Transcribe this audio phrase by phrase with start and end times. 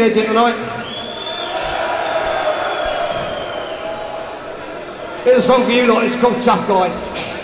[0.00, 0.16] It's
[5.36, 7.37] a song for you lot, it's called Tough Guys.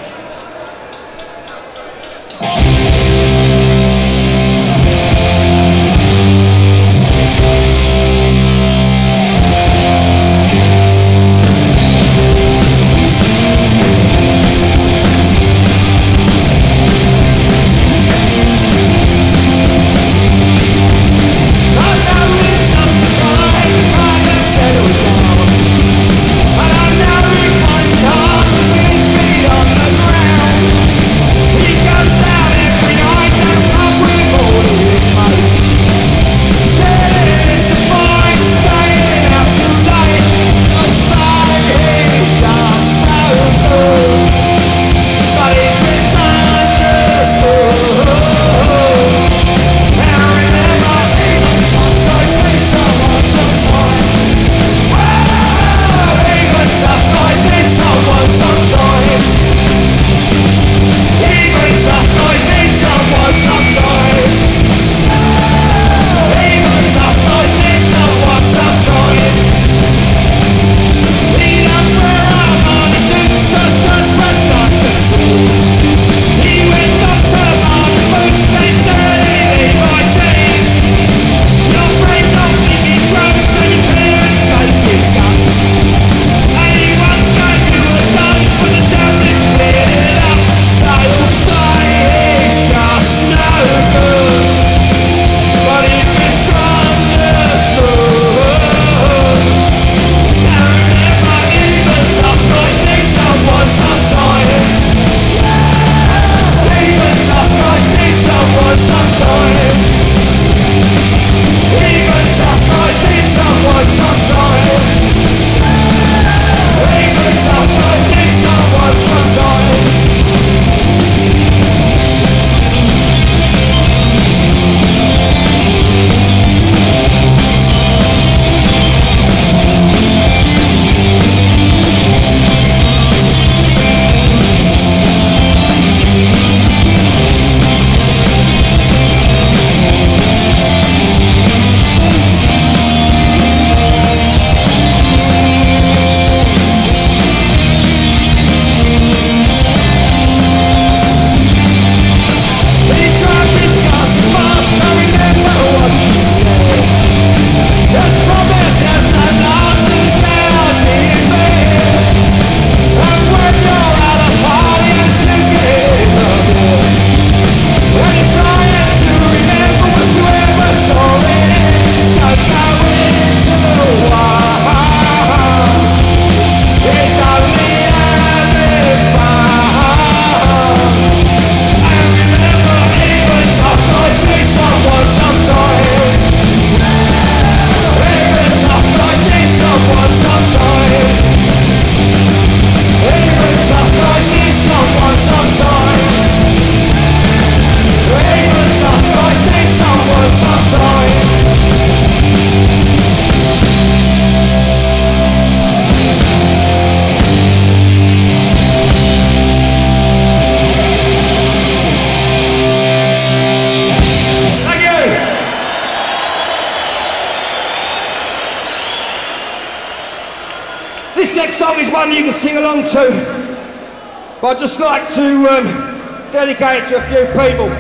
[226.47, 227.71] dedicate it to a few people.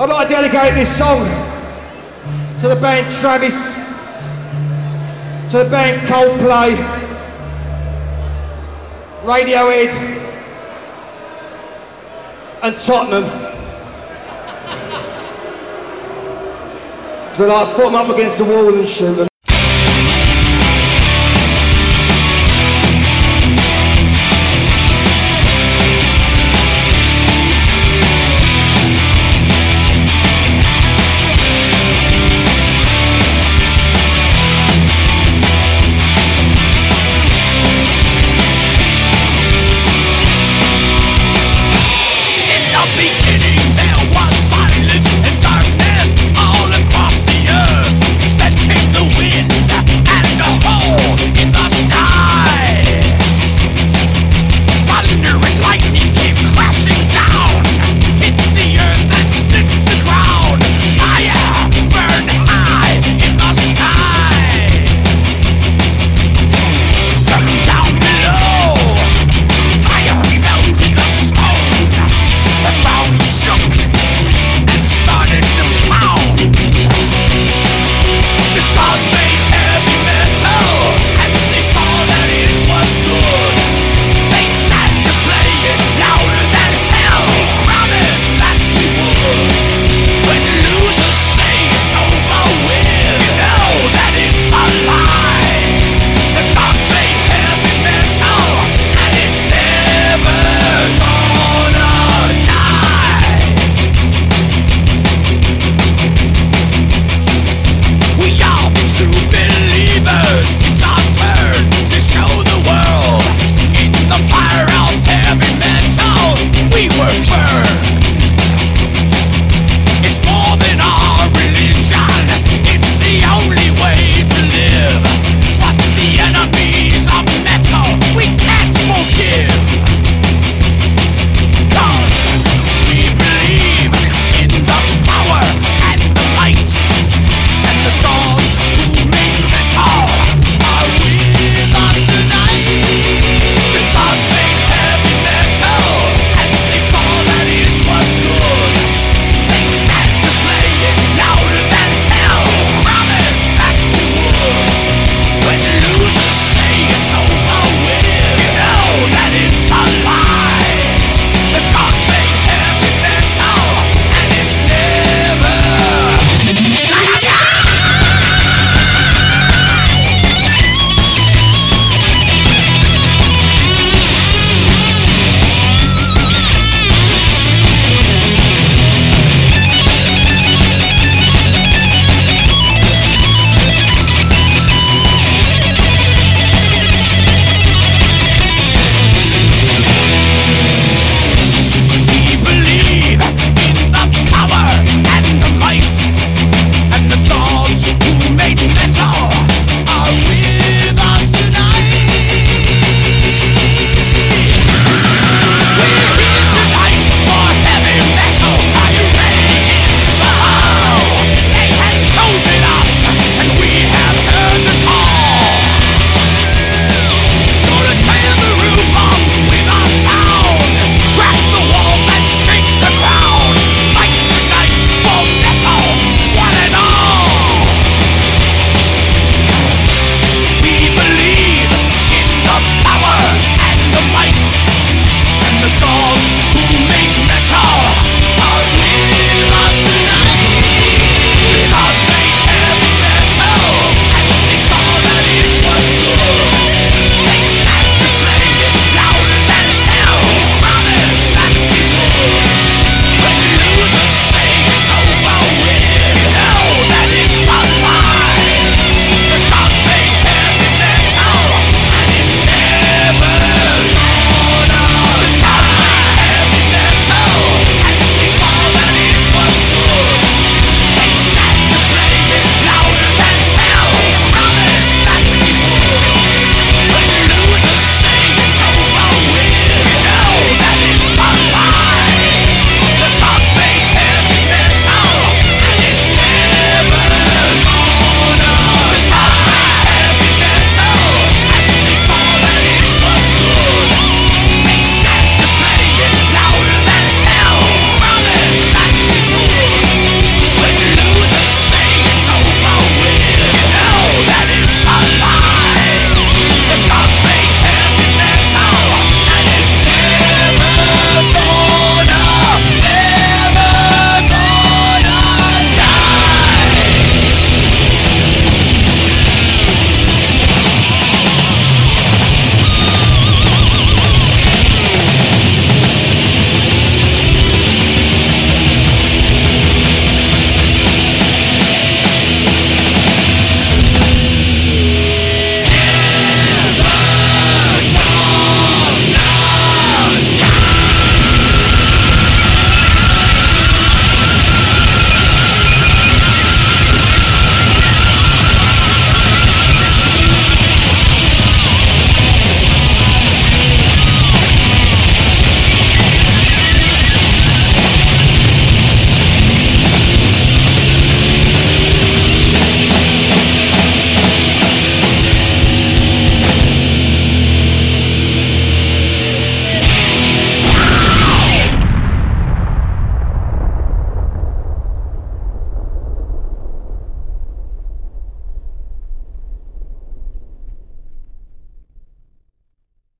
[0.00, 1.26] I'd like to dedicate this song
[2.60, 3.74] to the band Travis,
[5.50, 6.74] to the band Coldplay,
[9.24, 9.92] Radiohead,
[12.62, 13.52] and Tottenham.
[17.36, 19.28] Because I like, put them up against the wall and shoot them.